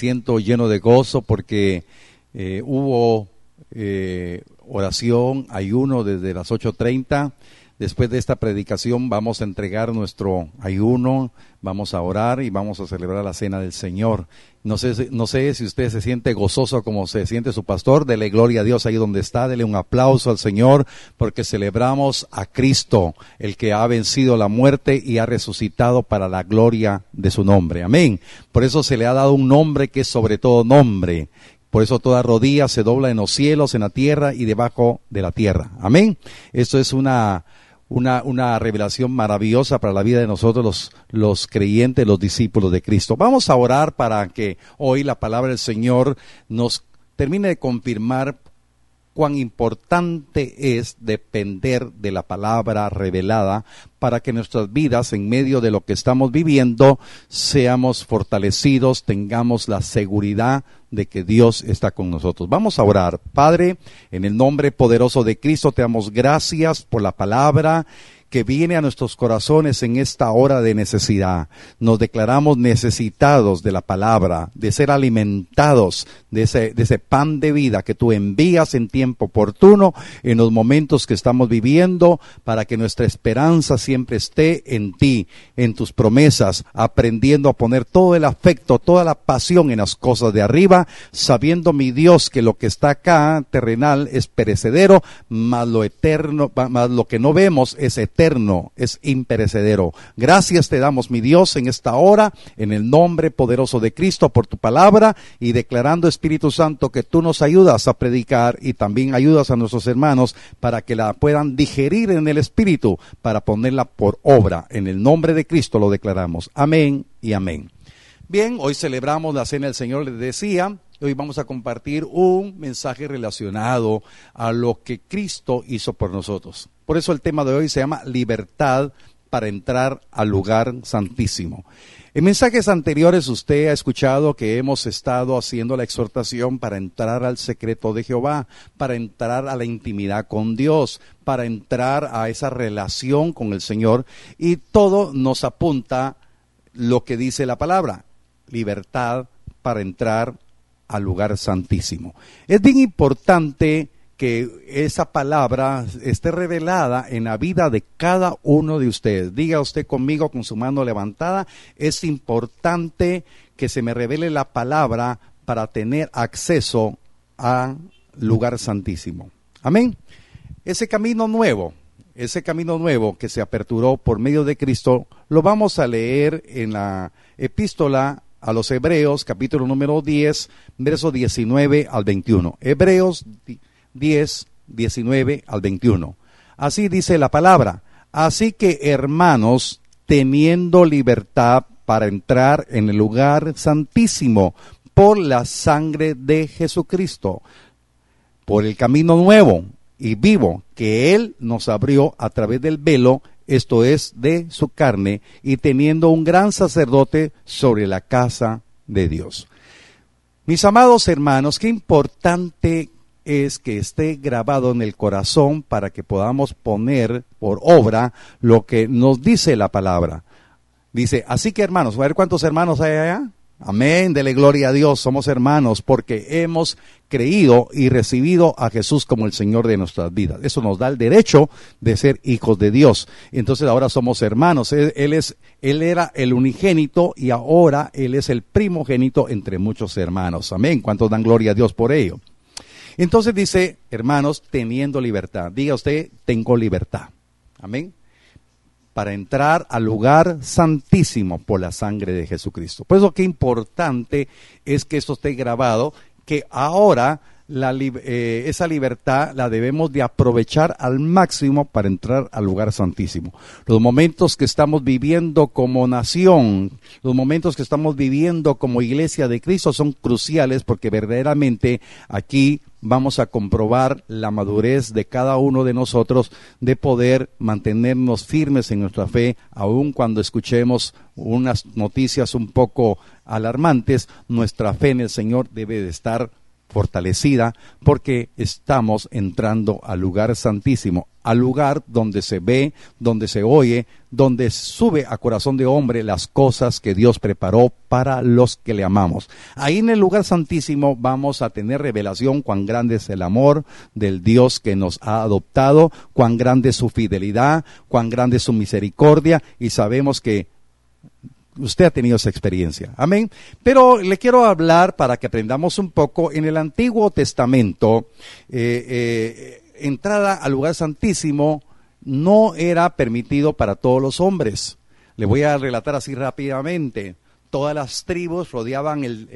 [0.00, 1.84] siento lleno de gozo porque
[2.32, 3.28] eh, hubo
[3.70, 7.32] eh, oración, ayuno desde las 8.30
[7.80, 12.86] Después de esta predicación vamos a entregar nuestro ayuno, vamos a orar y vamos a
[12.86, 14.26] celebrar la cena del Señor.
[14.62, 18.28] No sé, no sé si usted se siente gozoso como se siente su pastor, dele
[18.28, 20.84] gloria a Dios ahí donde está, dele un aplauso al Señor
[21.16, 26.42] porque celebramos a Cristo, el que ha vencido la muerte y ha resucitado para la
[26.42, 27.82] gloria de su nombre.
[27.82, 28.20] Amén.
[28.52, 31.30] Por eso se le ha dado un nombre que es sobre todo nombre.
[31.70, 35.22] Por eso toda rodilla se dobla en los cielos, en la tierra y debajo de
[35.22, 35.70] la tierra.
[35.80, 36.18] Amén.
[36.52, 37.46] Esto es una
[37.90, 42.80] una, una revelación maravillosa para la vida de nosotros los, los creyentes, los discípulos de
[42.80, 43.16] Cristo.
[43.16, 46.16] Vamos a orar para que hoy la palabra del Señor
[46.48, 46.84] nos
[47.16, 48.38] termine de confirmar
[49.20, 53.66] cuán importante es depender de la palabra revelada
[53.98, 59.82] para que nuestras vidas en medio de lo que estamos viviendo seamos fortalecidos, tengamos la
[59.82, 62.48] seguridad de que Dios está con nosotros.
[62.48, 63.20] Vamos a orar.
[63.34, 63.76] Padre,
[64.10, 67.86] en el nombre poderoso de Cristo te damos gracias por la palabra
[68.30, 71.48] que viene a nuestros corazones en esta hora de necesidad.
[71.80, 77.96] Nos declaramos necesitados de la palabra, de ser alimentados de ese, pan de vida que
[77.96, 83.78] tú envías en tiempo oportuno, en los momentos que estamos viviendo, para que nuestra esperanza
[83.78, 89.16] siempre esté en ti, en tus promesas, aprendiendo a poner todo el afecto, toda la
[89.16, 94.08] pasión en las cosas de arriba, sabiendo, mi Dios, que lo que está acá, terrenal,
[94.12, 99.94] es perecedero, más lo eterno, más lo que no vemos es eterno eterno, es imperecedero.
[100.14, 104.46] Gracias te damos, mi Dios, en esta hora, en el nombre poderoso de Cristo, por
[104.46, 109.50] tu palabra y declarando, Espíritu Santo, que tú nos ayudas a predicar y también ayudas
[109.50, 114.66] a nuestros hermanos para que la puedan digerir en el Espíritu, para ponerla por obra.
[114.68, 116.50] En el nombre de Cristo lo declaramos.
[116.52, 117.70] Amén y amén.
[118.28, 123.08] Bien, hoy celebramos la cena del Señor, les decía, Hoy vamos a compartir un mensaje
[123.08, 124.02] relacionado
[124.34, 126.68] a lo que Cristo hizo por nosotros.
[126.84, 128.92] Por eso el tema de hoy se llama libertad
[129.30, 131.64] para entrar al lugar santísimo.
[132.12, 137.38] En mensajes anteriores usted ha escuchado que hemos estado haciendo la exhortación para entrar al
[137.38, 138.46] secreto de Jehová,
[138.76, 144.04] para entrar a la intimidad con Dios, para entrar a esa relación con el Señor
[144.36, 146.18] y todo nos apunta
[146.74, 148.04] lo que dice la palabra,
[148.48, 149.28] libertad
[149.62, 150.38] para entrar
[150.90, 152.14] al lugar santísimo.
[152.48, 158.88] Es bien importante que esa palabra esté revelada en la vida de cada uno de
[158.88, 159.34] ustedes.
[159.34, 161.46] Diga usted conmigo con su mano levantada,
[161.76, 163.24] es importante
[163.56, 166.98] que se me revele la palabra para tener acceso
[167.36, 167.78] al
[168.18, 169.30] lugar santísimo.
[169.62, 169.96] Amén.
[170.64, 171.72] Ese camino nuevo,
[172.14, 176.72] ese camino nuevo que se aperturó por medio de Cristo, lo vamos a leer en
[176.72, 182.58] la epístola a los Hebreos, capítulo número 10, verso 19 al 21.
[182.60, 183.24] Hebreos
[183.94, 186.16] 10, 19 al 21.
[186.56, 187.82] Así dice la palabra.
[188.12, 194.54] Así que, hermanos, teniendo libertad para entrar en el lugar santísimo
[194.94, 197.42] por la sangre de Jesucristo,
[198.44, 199.64] por el camino nuevo
[199.98, 205.20] y vivo que Él nos abrió a través del velo, esto es, de su carne,
[205.42, 209.48] y teniendo un gran sacerdote sobre la casa de Dios.
[210.46, 212.90] Mis amados hermanos, qué importante
[213.24, 218.88] es que esté grabado en el corazón para que podamos poner por obra lo que
[218.88, 220.24] nos dice la palabra.
[220.92, 223.30] Dice, así que hermanos, a ver cuántos hermanos hay allá.
[223.62, 226.78] Amén, dele gloria a Dios, somos hermanos porque hemos
[227.08, 230.40] creído y recibido a Jesús como el Señor de nuestras vidas.
[230.42, 233.06] Eso nos da el derecho de ser hijos de Dios.
[233.32, 234.72] Entonces ahora somos hermanos.
[234.72, 240.54] Él, es, él era el unigénito y ahora Él es el primogénito entre muchos hermanos.
[240.54, 240.80] Amén.
[240.80, 242.18] ¿Cuántos dan gloria a Dios por ello?
[242.96, 245.52] Entonces dice, hermanos, teniendo libertad.
[245.52, 247.10] Diga usted, tengo libertad.
[247.60, 247.92] Amén
[248.92, 252.84] para entrar al lugar santísimo por la sangre de Jesucristo.
[252.84, 254.28] Por eso qué importante
[254.64, 260.76] es que esto esté grabado, que ahora la, eh, esa libertad la debemos de aprovechar
[260.78, 263.34] al máximo para entrar al lugar santísimo.
[263.66, 266.70] Los momentos que estamos viviendo como nación,
[267.02, 273.18] los momentos que estamos viviendo como iglesia de Cristo son cruciales porque verdaderamente aquí vamos
[273.18, 276.30] a comprobar la madurez de cada uno de nosotros
[276.60, 284.08] de poder mantenernos firmes en nuestra fe, aun cuando escuchemos unas noticias un poco alarmantes,
[284.28, 286.30] nuestra fe en el Señor debe de estar
[286.70, 293.86] fortalecida porque estamos entrando al lugar santísimo, al lugar donde se ve, donde se oye,
[294.10, 298.84] donde sube a corazón de hombre las cosas que Dios preparó para los que le
[298.84, 299.28] amamos.
[299.54, 303.64] Ahí en el lugar santísimo vamos a tener revelación cuán grande es el amor
[303.94, 308.52] del Dios que nos ha adoptado, cuán grande es su fidelidad, cuán grande es su
[308.52, 310.48] misericordia y sabemos que
[311.60, 312.92] usted ha tenido esa experiencia.
[312.96, 313.30] Amén.
[313.62, 318.08] Pero le quiero hablar para que aprendamos un poco en el Antiguo Testamento.
[318.48, 321.62] Eh, eh, entrada al lugar santísimo
[322.02, 324.78] no era permitido para todos los hombres.
[325.16, 327.16] Le voy a relatar así rápidamente.
[327.50, 329.28] Todas las tribus rodeaban el,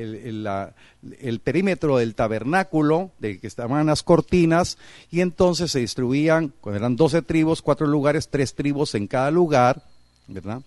[1.21, 4.79] el, perímetro del tabernáculo, de que estaban las cortinas,
[5.11, 9.83] y entonces se distribuían, eran doce tribus, cuatro lugares, tres tribus en cada lugar,
[10.29, 10.63] ¿verdad?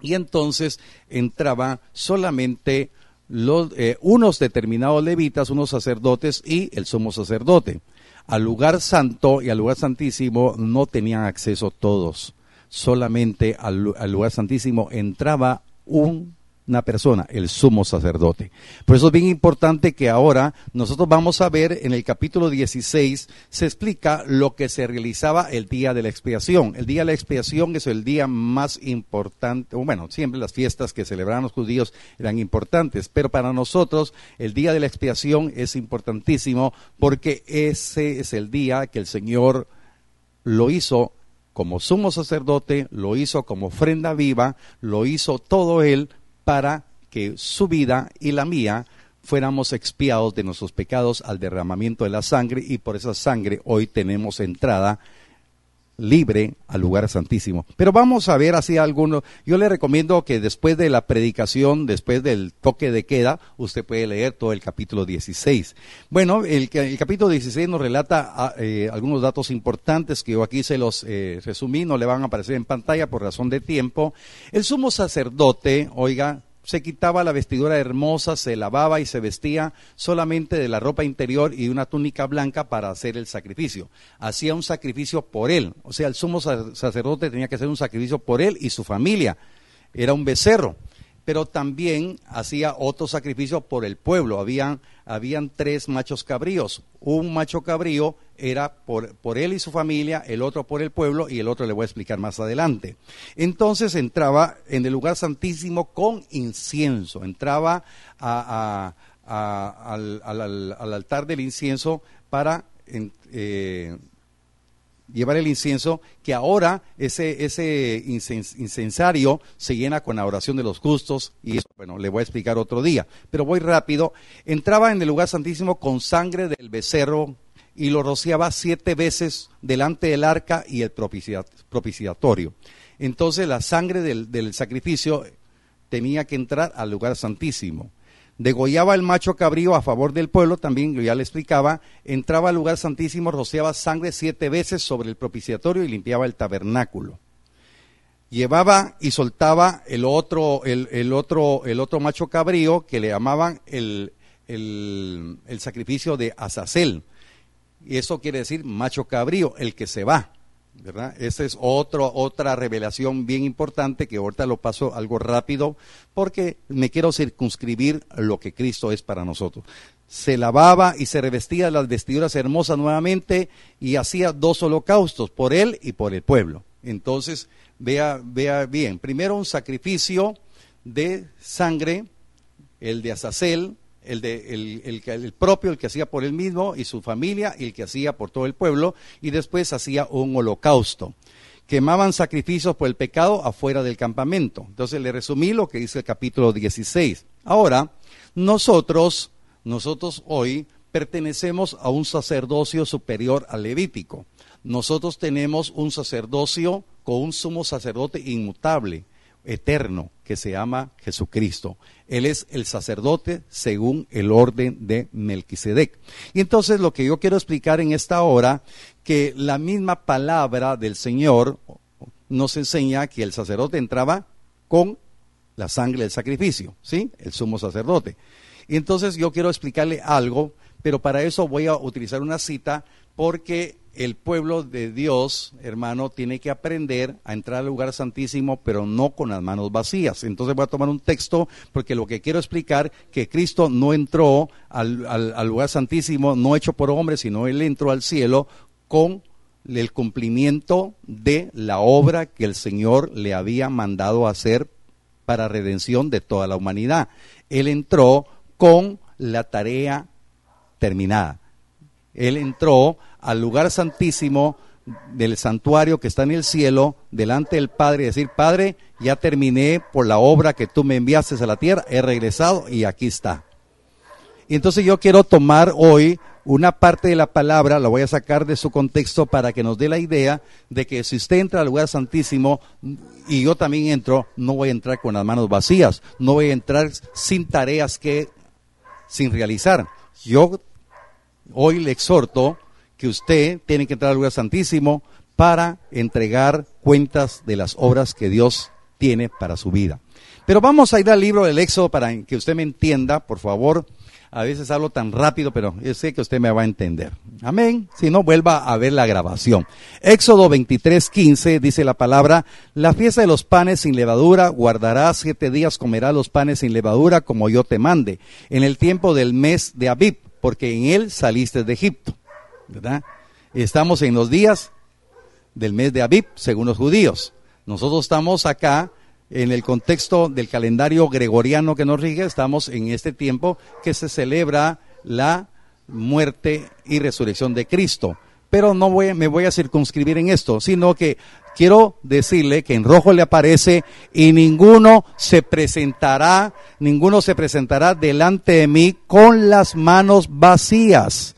[0.00, 2.90] Y entonces entraba solamente
[3.28, 7.80] los, eh, unos determinados levitas, unos sacerdotes y el sumo sacerdote.
[8.26, 12.34] Al lugar santo y al lugar santísimo no tenían acceso todos.
[12.68, 16.36] Solamente al, al lugar santísimo entraba un
[16.70, 18.50] una persona, el sumo sacerdote.
[18.86, 23.28] Por eso es bien importante que ahora nosotros vamos a ver en el capítulo 16,
[23.50, 26.74] se explica lo que se realizaba el día de la expiación.
[26.76, 31.04] El día de la expiación es el día más importante, bueno, siempre las fiestas que
[31.04, 36.72] celebraban los judíos eran importantes, pero para nosotros el día de la expiación es importantísimo
[36.98, 39.66] porque ese es el día que el Señor
[40.44, 41.12] lo hizo
[41.52, 46.10] como sumo sacerdote, lo hizo como ofrenda viva, lo hizo todo él
[46.50, 48.84] para que su vida y la mía
[49.22, 53.86] fuéramos expiados de nuestros pecados al derramamiento de la sangre y por esa sangre hoy
[53.86, 54.98] tenemos entrada
[56.00, 57.66] libre al lugar santísimo.
[57.76, 59.22] Pero vamos a ver así algunos.
[59.44, 64.06] Yo le recomiendo que después de la predicación, después del toque de queda, usted puede
[64.06, 65.76] leer todo el capítulo 16.
[66.08, 66.68] Bueno, el,
[66.98, 71.40] capítulo 16 nos relata ah, eh, algunos datos importantes que yo aquí se los eh,
[71.44, 74.14] resumí, no le van a aparecer en pantalla por razón de tiempo.
[74.52, 80.56] El sumo sacerdote, oiga, se quitaba la vestidura hermosa, se lavaba y se vestía solamente
[80.56, 83.88] de la ropa interior y una túnica blanca para hacer el sacrificio.
[84.18, 88.18] Hacía un sacrificio por él, o sea, el sumo sacerdote tenía que hacer un sacrificio
[88.18, 89.36] por él y su familia.
[89.92, 90.76] Era un becerro
[91.24, 94.40] pero también hacía otro sacrificio por el pueblo.
[94.40, 96.82] Habían, habían tres machos cabríos.
[97.00, 101.28] Un macho cabrío era por, por, él y su familia, el otro por el pueblo
[101.28, 102.96] y el otro le voy a explicar más adelante.
[103.36, 107.84] Entonces entraba en el lugar santísimo con incienso, entraba
[108.18, 108.94] al,
[110.92, 112.64] altar del incienso para
[113.32, 113.96] eh,
[115.12, 120.78] llevar el incienso, que ahora ese, ese incensario se llena con la oración de los
[120.78, 124.12] justos, y eso, bueno, le voy a explicar otro día, pero voy rápido.
[124.44, 127.36] Entraba en el lugar santísimo con sangre del becerro
[127.74, 132.54] y lo rociaba siete veces delante del arca y el propiciatorio.
[132.98, 135.24] Entonces la sangre del, del sacrificio
[135.88, 137.90] tenía que entrar al lugar santísimo
[138.40, 142.54] degollaba el macho cabrío a favor del pueblo, también yo ya le explicaba, entraba al
[142.54, 147.18] lugar santísimo, rociaba sangre siete veces sobre el propiciatorio y limpiaba el tabernáculo.
[148.30, 154.14] Llevaba y soltaba el otro, el, otro, el otro macho cabrío que le llamaban el,
[154.48, 157.02] el, el sacrificio de Azazel.
[157.84, 160.32] Y eso quiere decir macho cabrío, el que se va.
[161.18, 165.76] Esa es otro, otra revelación bien importante que ahorita lo paso algo rápido
[166.14, 169.64] porque me quiero circunscribir lo que Cristo es para nosotros.
[170.08, 175.78] Se lavaba y se revestía las vestiduras hermosas nuevamente y hacía dos holocaustos por él
[175.82, 176.64] y por el pueblo.
[176.82, 177.48] Entonces,
[177.78, 180.34] vea, vea bien, primero un sacrificio
[180.84, 182.06] de sangre,
[182.80, 186.84] el de Azazel, el, de, el, el, propio, el que hacía por él mismo y
[186.84, 191.14] su familia, y el que hacía por todo el pueblo, y después hacía un holocausto.
[191.66, 194.64] Quemaban sacrificios por el pecado afuera del campamento.
[194.68, 197.26] Entonces le resumí lo que dice el capítulo 16.
[197.44, 197.92] Ahora,
[198.34, 199.30] nosotros,
[199.62, 204.26] nosotros hoy pertenecemos a un sacerdocio superior al levítico.
[204.64, 209.04] Nosotros tenemos un sacerdocio con un sumo sacerdote inmutable
[209.44, 211.76] eterno que se llama Jesucristo.
[212.06, 215.98] Él es el sacerdote según el orden de Melquisedec.
[216.34, 218.62] Y entonces lo que yo quiero explicar en esta hora,
[219.02, 221.58] que la misma palabra del Señor
[222.28, 224.28] nos enseña que el sacerdote entraba
[224.68, 224.98] con
[225.56, 227.10] la sangre del sacrificio, ¿sí?
[227.18, 228.16] El sumo sacerdote.
[228.68, 232.84] Y entonces yo quiero explicarle algo, pero para eso voy a utilizar una cita
[233.16, 238.86] porque el pueblo de Dios, hermano, tiene que aprender a entrar al lugar santísimo, pero
[238.86, 240.24] no con las manos vacías.
[240.24, 244.48] Entonces voy a tomar un texto, porque lo que quiero explicar, que Cristo no entró
[244.70, 248.48] al, al lugar santísimo, no hecho por hombres, sino Él entró al cielo
[248.88, 249.22] con
[249.68, 254.70] el cumplimiento de la obra que el Señor le había mandado hacer
[255.26, 257.10] para redención de toda la humanidad.
[257.50, 258.24] Él entró
[258.56, 260.08] con la tarea
[260.78, 261.38] terminada.
[262.14, 264.56] Él entró al lugar santísimo
[265.12, 269.82] del santuario que está en el cielo, delante del Padre, y decir, Padre, ya terminé
[269.92, 273.44] por la obra que tú me enviaste a la tierra, he regresado y aquí está.
[274.48, 278.46] Y entonces yo quiero tomar hoy una parte de la palabra, la voy a sacar
[278.46, 281.66] de su contexto para que nos dé la idea de que si usted entra al
[281.66, 282.60] lugar santísimo
[283.28, 286.52] y yo también entro, no voy a entrar con las manos vacías, no voy a
[286.52, 288.28] entrar sin tareas que,
[289.06, 289.86] sin realizar.
[290.24, 290.60] Yo
[291.52, 292.58] hoy le exhorto
[293.00, 295.02] que usted tiene que entrar al lugar santísimo
[295.34, 300.00] para entregar cuentas de las obras que Dios tiene para su vida.
[300.44, 303.86] Pero vamos a ir al libro del Éxodo para que usted me entienda, por favor.
[304.30, 307.12] A veces hablo tan rápido, pero yo sé que usted me va a entender.
[307.40, 307.88] Amén.
[307.96, 309.66] Si no, vuelva a ver la grabación.
[310.02, 315.50] Éxodo 23, 15 dice la palabra, la fiesta de los panes sin levadura, guardarás siete
[315.50, 319.72] días, comerás los panes sin levadura como yo te mande, en el tiempo del mes
[319.76, 322.14] de Abib, porque en él saliste de Egipto.
[323.54, 324.70] Estamos en los días
[325.54, 327.32] del mes de Abib, según los judíos.
[327.66, 328.90] Nosotros estamos acá
[329.30, 334.08] en el contexto del calendario gregoriano que nos rige, estamos en este tiempo que se
[334.08, 335.48] celebra la
[335.86, 338.16] muerte y resurrección de Cristo.
[338.50, 341.18] Pero no voy, me voy a circunscribir en esto, sino que
[341.54, 348.52] quiero decirle que en rojo le aparece y ninguno se presentará, ninguno se presentará delante
[348.52, 351.36] de mí con las manos vacías.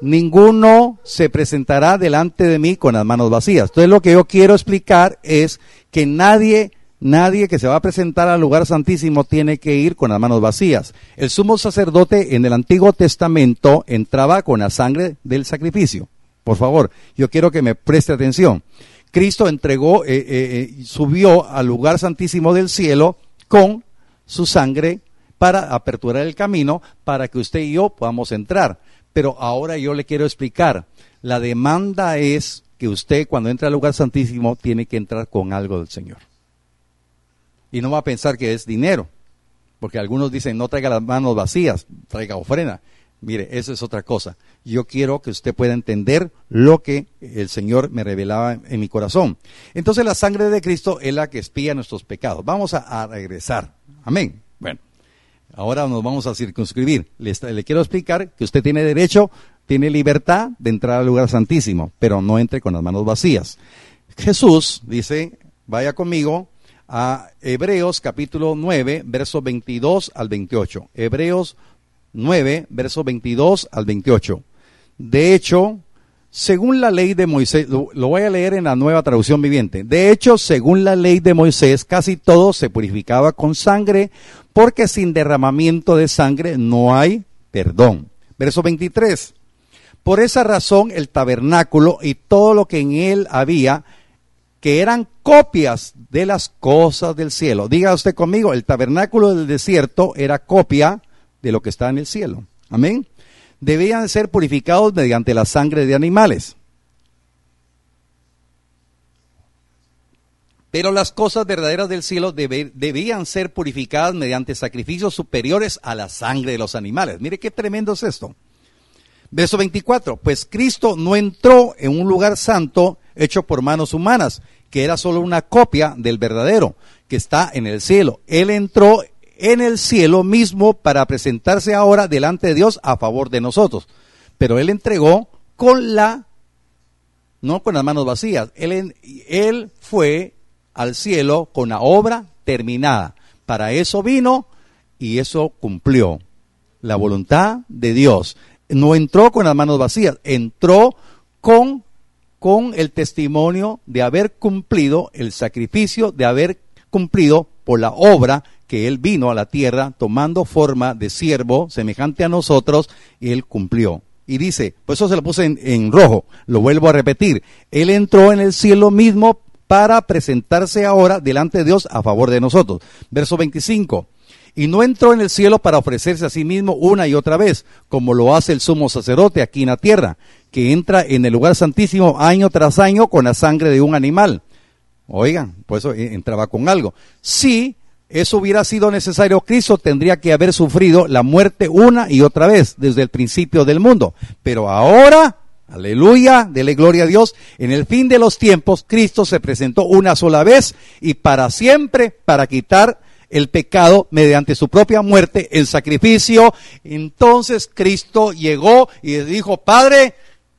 [0.00, 3.70] Ninguno se presentará delante de mí con las manos vacías.
[3.70, 5.60] Entonces lo que yo quiero explicar es
[5.90, 10.10] que nadie, nadie que se va a presentar al lugar santísimo tiene que ir con
[10.10, 10.94] las manos vacías.
[11.16, 16.08] El sumo sacerdote en el Antiguo Testamento entraba con la sangre del sacrificio.
[16.42, 18.62] Por favor, yo quiero que me preste atención.
[19.10, 23.16] Cristo entregó, eh, eh, eh, subió al lugar santísimo del cielo
[23.48, 23.84] con
[24.26, 25.00] su sangre
[25.38, 28.80] para aperturar el camino para que usted y yo podamos entrar.
[29.14, 30.84] Pero ahora yo le quiero explicar.
[31.22, 35.78] La demanda es que usted cuando entra al lugar santísimo tiene que entrar con algo
[35.78, 36.18] del Señor.
[37.72, 39.08] Y no va a pensar que es dinero,
[39.80, 42.82] porque algunos dicen no traiga las manos vacías, traiga ofrenda.
[43.20, 44.36] Mire, eso es otra cosa.
[44.64, 49.38] Yo quiero que usted pueda entender lo que el Señor me revelaba en mi corazón.
[49.72, 52.44] Entonces la sangre de Cristo es la que espía nuestros pecados.
[52.44, 53.74] Vamos a, a regresar.
[54.04, 54.42] Amén.
[54.58, 54.78] Bueno,
[55.56, 57.10] ahora nos vamos a circunscribir.
[57.18, 59.30] Le, quiero explicar que usted tiene derecho
[59.66, 63.58] tiene libertad de entrar al lugar santísimo, pero no entre con las manos vacías.
[64.16, 66.48] Jesús dice, vaya conmigo
[66.86, 70.90] a Hebreos capítulo 9, versos 22 al 28.
[70.94, 71.56] Hebreos
[72.12, 74.42] 9, versos 22 al 28.
[74.98, 75.80] De hecho,
[76.36, 79.84] según la ley de Moisés, lo, voy a leer en la nueva traducción viviente.
[79.84, 84.10] De hecho, según la ley de Moisés, casi todo se purificaba con sangre,
[84.52, 87.22] porque sin derramamiento de sangre no hay
[87.52, 88.08] perdón.
[88.36, 89.32] Verso 23.
[90.02, 93.84] Por esa razón el tabernáculo y todo lo que en él había,
[94.58, 97.68] que eran copias de las cosas del cielo.
[97.68, 101.00] Diga usted conmigo, el tabernáculo del desierto era copia
[101.42, 102.42] de lo que está en el cielo.
[102.70, 103.06] Amén.
[103.64, 106.56] Debían ser purificados mediante la sangre de animales.
[110.70, 116.52] Pero las cosas verdaderas del cielo debían ser purificadas mediante sacrificios superiores a la sangre
[116.52, 117.22] de los animales.
[117.22, 118.36] Mire qué tremendo es esto.
[119.30, 124.84] Verso 24, pues Cristo no entró en un lugar santo hecho por manos humanas, que
[124.84, 126.76] era solo una copia del verdadero,
[127.08, 128.20] que está en el cielo.
[128.26, 129.02] Él entró
[129.38, 133.88] en el cielo mismo para presentarse ahora delante de Dios a favor de nosotros.
[134.38, 136.26] Pero Él entregó con la,
[137.40, 138.94] no con las manos vacías, Él,
[139.28, 140.34] él fue
[140.72, 143.14] al cielo con la obra terminada.
[143.46, 144.46] Para eso vino
[144.98, 146.18] y eso cumplió
[146.80, 148.36] la voluntad de Dios
[148.68, 150.96] no entró con las manos vacías, entró
[151.40, 151.84] con,
[152.38, 156.60] con el testimonio de haber cumplido el sacrificio, de haber
[156.90, 162.24] cumplido por la obra que él vino a la tierra tomando forma de siervo semejante
[162.24, 162.88] a nosotros
[163.20, 164.02] y él cumplió.
[164.26, 168.32] Y dice, pues eso se lo puse en, rojo, lo vuelvo a repetir, él entró
[168.32, 172.80] en el cielo mismo para presentarse ahora delante de Dios a favor de nosotros.
[173.10, 174.06] Verso 25.
[174.56, 177.66] y no entró en el cielo para ofrecerse a sí mismo una y otra vez,
[177.88, 180.16] como lo hace el sumo sacerdote aquí en la tierra,
[180.50, 184.42] que entra en el lugar santísimo año tras año con la sangre de un animal.
[185.06, 186.94] Oigan, por eso entraba con algo.
[187.20, 187.76] Si
[188.08, 192.74] eso hubiera sido necesario, Cristo tendría que haber sufrido la muerte una y otra vez
[192.76, 194.14] desde el principio del mundo.
[194.42, 199.40] Pero ahora, aleluya, dele gloria a Dios, en el fin de los tiempos, Cristo se
[199.40, 205.48] presentó una sola vez y para siempre para quitar el pecado mediante su propia muerte
[205.58, 206.54] en sacrificio.
[206.84, 210.14] Entonces Cristo llegó y dijo, Padre,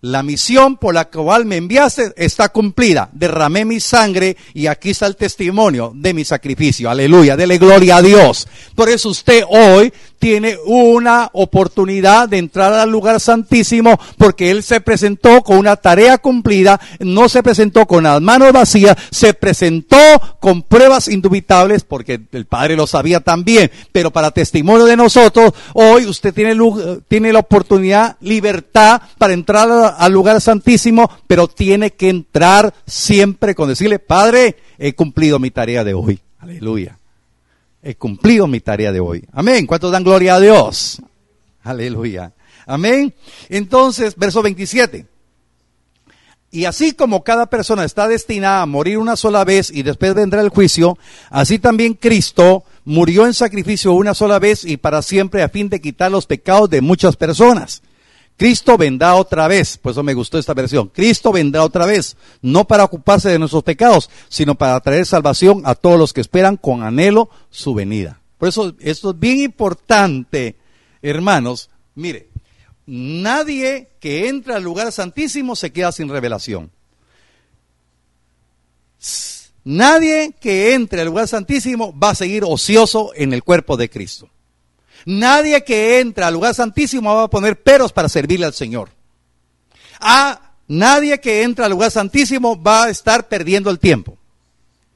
[0.05, 3.09] la misión por la cual me enviaste está cumplida.
[3.12, 6.91] Derramé mi sangre y aquí está el testimonio de mi sacrificio.
[6.91, 8.47] Aleluya, dele gloria a Dios.
[8.75, 14.81] Por eso usted hoy tiene una oportunidad de entrar al lugar santísimo porque Él se
[14.81, 19.98] presentó con una tarea cumplida, no se presentó con las manos vacías, se presentó
[20.39, 26.05] con pruebas indubitables porque el Padre lo sabía también, pero para testimonio de nosotros, hoy
[26.05, 26.57] usted tiene,
[27.07, 33.69] tiene la oportunidad, libertad para entrar al lugar santísimo, pero tiene que entrar siempre con
[33.69, 36.19] decirle, Padre, he cumplido mi tarea de hoy.
[36.39, 36.98] Aleluya
[37.86, 39.24] he cumplido mi tarea de hoy.
[39.32, 39.68] Amén.
[39.68, 41.00] ¿Cuántos dan gloria a Dios?
[41.62, 42.34] Aleluya.
[42.65, 43.13] Amén.
[43.48, 45.06] Entonces, verso 27.
[46.50, 50.42] Y así como cada persona está destinada a morir una sola vez y después vendrá
[50.42, 50.98] el juicio,
[51.30, 55.80] así también Cristo murió en sacrificio una sola vez y para siempre a fin de
[55.80, 57.84] quitar los pecados de muchas personas.
[58.38, 60.89] Cristo vendrá otra vez, por eso me gustó esta versión.
[60.89, 65.75] Cristo vendrá otra vez, no para ocuparse de nuestros pecados, sino para traer salvación a
[65.75, 68.20] todos los que esperan con anhelo su venida.
[68.38, 70.58] Por eso esto es bien importante,
[71.01, 71.70] hermanos.
[71.96, 72.27] Mire,
[72.86, 76.71] nadie que entra al lugar santísimo se queda sin revelación.
[79.63, 84.30] Nadie que entre al lugar santísimo va a seguir ocioso en el cuerpo de Cristo.
[85.06, 88.89] Nadie que entra al lugar santísimo va a poner peros para servirle al Señor.
[90.00, 94.18] A nadie que entra al lugar santísimo va a estar perdiendo el tiempo.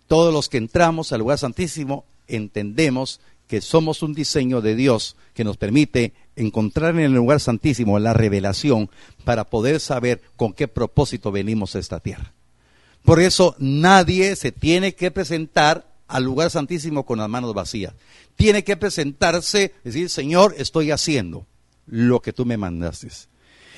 [0.08, 5.44] Todos los que entramos al lugar santísimo entendemos que somos un diseño de Dios que
[5.44, 8.90] nos permite encontrar en el lugar santísimo la revelación
[9.24, 12.34] para poder saber con qué propósito venimos a esta tierra.
[13.04, 17.94] Por eso nadie se tiene que presentar al lugar santísimo con las manos vacías
[18.40, 21.46] tiene que presentarse, decir, Señor, estoy haciendo
[21.86, 23.10] lo que tú me mandaste.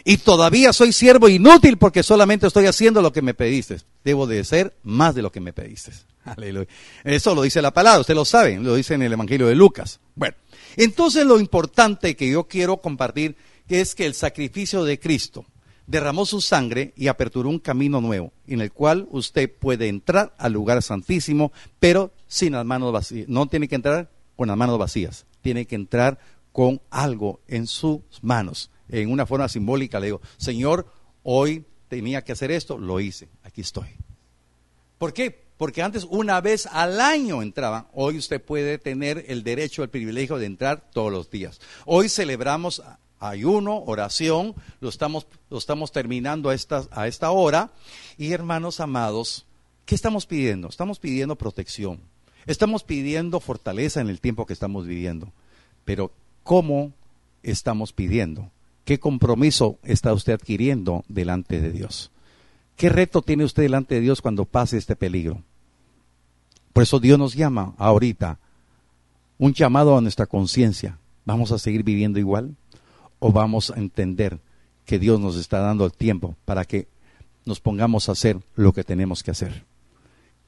[0.03, 3.77] Y todavía soy siervo inútil porque solamente estoy haciendo lo que me pediste.
[4.03, 5.93] Debo de ser más de lo que me pediste.
[6.25, 6.67] Aleluya.
[7.03, 9.99] Eso lo dice la palabra, usted lo sabe, lo dice en el Evangelio de Lucas.
[10.13, 10.35] Bueno,
[10.77, 13.35] entonces lo importante que yo quiero compartir
[13.67, 15.43] es que el sacrificio de Cristo
[15.91, 20.53] derramó su sangre y aperturó un camino nuevo, en el cual usted puede entrar al
[20.53, 23.27] lugar santísimo, pero sin las manos vacías.
[23.27, 26.17] No tiene que entrar con las manos vacías, tiene que entrar
[26.53, 28.71] con algo en sus manos.
[28.87, 30.87] En una forma simbólica le digo, Señor,
[31.23, 33.89] hoy tenía que hacer esto, lo hice, aquí estoy.
[34.97, 35.43] ¿Por qué?
[35.57, 40.37] Porque antes una vez al año entraba, hoy usted puede tener el derecho, el privilegio
[40.37, 41.59] de entrar todos los días.
[41.85, 42.81] Hoy celebramos
[43.21, 47.71] ayuno, oración, lo estamos, lo estamos terminando a esta, a esta hora.
[48.17, 49.45] Y hermanos amados,
[49.85, 50.67] ¿qué estamos pidiendo?
[50.67, 51.99] Estamos pidiendo protección.
[52.45, 55.31] Estamos pidiendo fortaleza en el tiempo que estamos viviendo,
[55.85, 56.11] pero
[56.43, 56.91] ¿cómo
[57.43, 58.49] estamos pidiendo?
[58.83, 62.11] ¿Qué compromiso está usted adquiriendo delante de Dios?
[62.75, 65.43] ¿Qué reto tiene usted delante de Dios cuando pase este peligro?
[66.73, 68.39] Por eso Dios nos llama ahorita,
[69.37, 70.97] un llamado a nuestra conciencia.
[71.25, 72.55] ¿Vamos a seguir viviendo igual?
[73.23, 74.39] ¿O vamos a entender
[74.83, 76.87] que Dios nos está dando el tiempo para que
[77.45, 79.63] nos pongamos a hacer lo que tenemos que hacer?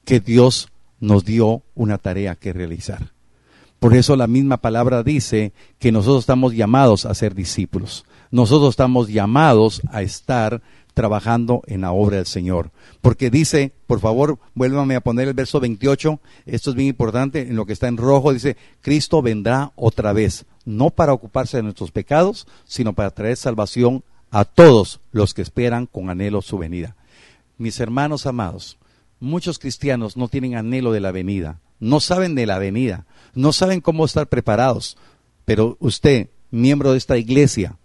[0.04, 3.12] Que Dios nos dio una tarea que realizar.
[3.78, 8.04] Por eso la misma palabra dice que nosotros estamos llamados a ser discípulos.
[8.32, 10.60] Nosotros estamos llamados a estar
[10.94, 12.70] trabajando en la obra del Señor.
[13.02, 17.56] Porque dice, por favor, vuélvame a poner el verso 28, esto es bien importante, en
[17.56, 21.90] lo que está en rojo dice, Cristo vendrá otra vez, no para ocuparse de nuestros
[21.90, 26.96] pecados, sino para traer salvación a todos los que esperan con anhelo su venida.
[27.58, 28.78] Mis hermanos amados,
[29.24, 33.80] Muchos cristianos no tienen anhelo de la venida, no saben de la venida, no saben
[33.80, 34.98] cómo estar preparados.
[35.46, 37.76] Pero usted, miembro de esta iglesia,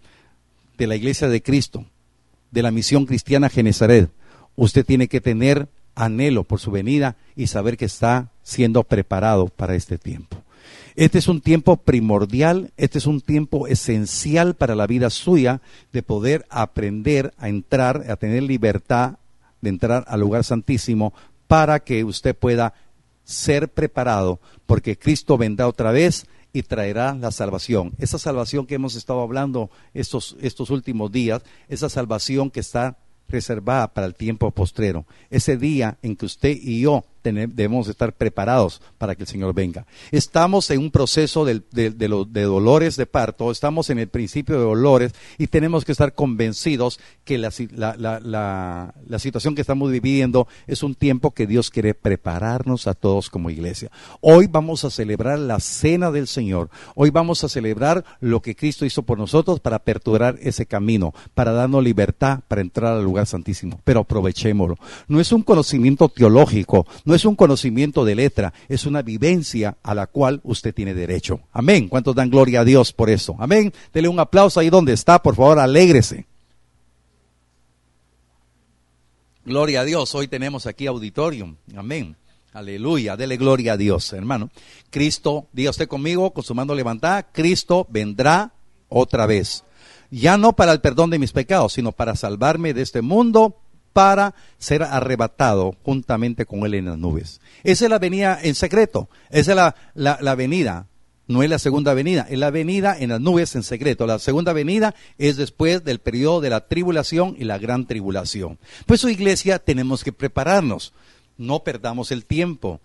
[0.76, 1.86] de la iglesia de Cristo,
[2.50, 4.10] de la misión cristiana Genezaret,
[4.54, 9.74] usted tiene que tener anhelo por su venida y saber que está siendo preparado para
[9.74, 10.42] este tiempo.
[10.96, 15.60] Este es un tiempo primordial, este es un tiempo esencial para la vida suya
[15.92, 19.18] de poder aprender a entrar, a tener libertad
[19.60, 21.12] de entrar al lugar santísimo
[21.46, 22.74] para que usted pueda
[23.24, 27.92] ser preparado, porque Cristo vendrá otra vez y traerá la salvación.
[27.98, 32.98] Esa salvación que hemos estado hablando estos, estos últimos días, esa salvación que está
[33.28, 38.80] reservada para el tiempo postrero, ese día en que usted y yo debemos estar preparados
[38.98, 39.86] para que el Señor venga.
[40.10, 44.64] Estamos en un proceso de, de, de, dolores de parto, estamos en el principio de
[44.64, 50.82] dolores y tenemos que estar convencidos que la, la, la, situación que estamos viviendo es
[50.82, 53.90] un tiempo que Dios quiere prepararnos a todos como iglesia.
[54.20, 58.84] Hoy vamos a celebrar la cena del Señor, hoy vamos a celebrar lo que Cristo
[58.86, 63.80] hizo por nosotros para aperturar ese camino, para darnos libertad para entrar al lugar santísimo,
[63.84, 64.76] pero aprovechémoslo.
[65.08, 69.96] No es un conocimiento teológico, no es un conocimiento de letra, es una vivencia a
[69.96, 71.40] la cual usted tiene derecho.
[71.50, 71.88] Amén.
[71.88, 73.34] ¿Cuántos dan gloria a Dios por eso?
[73.40, 73.72] Amén.
[73.92, 76.28] Dele un aplauso ahí donde está, por favor, alégrese.
[79.44, 80.14] Gloria a Dios.
[80.14, 81.56] Hoy tenemos aquí auditorium.
[81.76, 82.14] Amén.
[82.52, 83.16] Aleluya.
[83.16, 84.50] Dele gloria a Dios, hermano.
[84.90, 88.52] Cristo, diga usted conmigo, con su mano levantada, Cristo vendrá
[88.88, 89.64] otra vez.
[90.12, 93.56] Ya no para el perdón de mis pecados, sino para salvarme de este mundo
[93.92, 97.40] para ser arrebatado juntamente con él en las nubes.
[97.64, 100.86] Esa es la venida en secreto, esa es la, la, venida,
[101.26, 104.06] no es la segunda venida, es la venida en las nubes en secreto.
[104.06, 108.58] La segunda venida es después del periodo de la tribulación y la gran tribulación.
[108.86, 110.92] Pues su iglesia tenemos que prepararnos,
[111.36, 112.80] no perdamos el tiempo,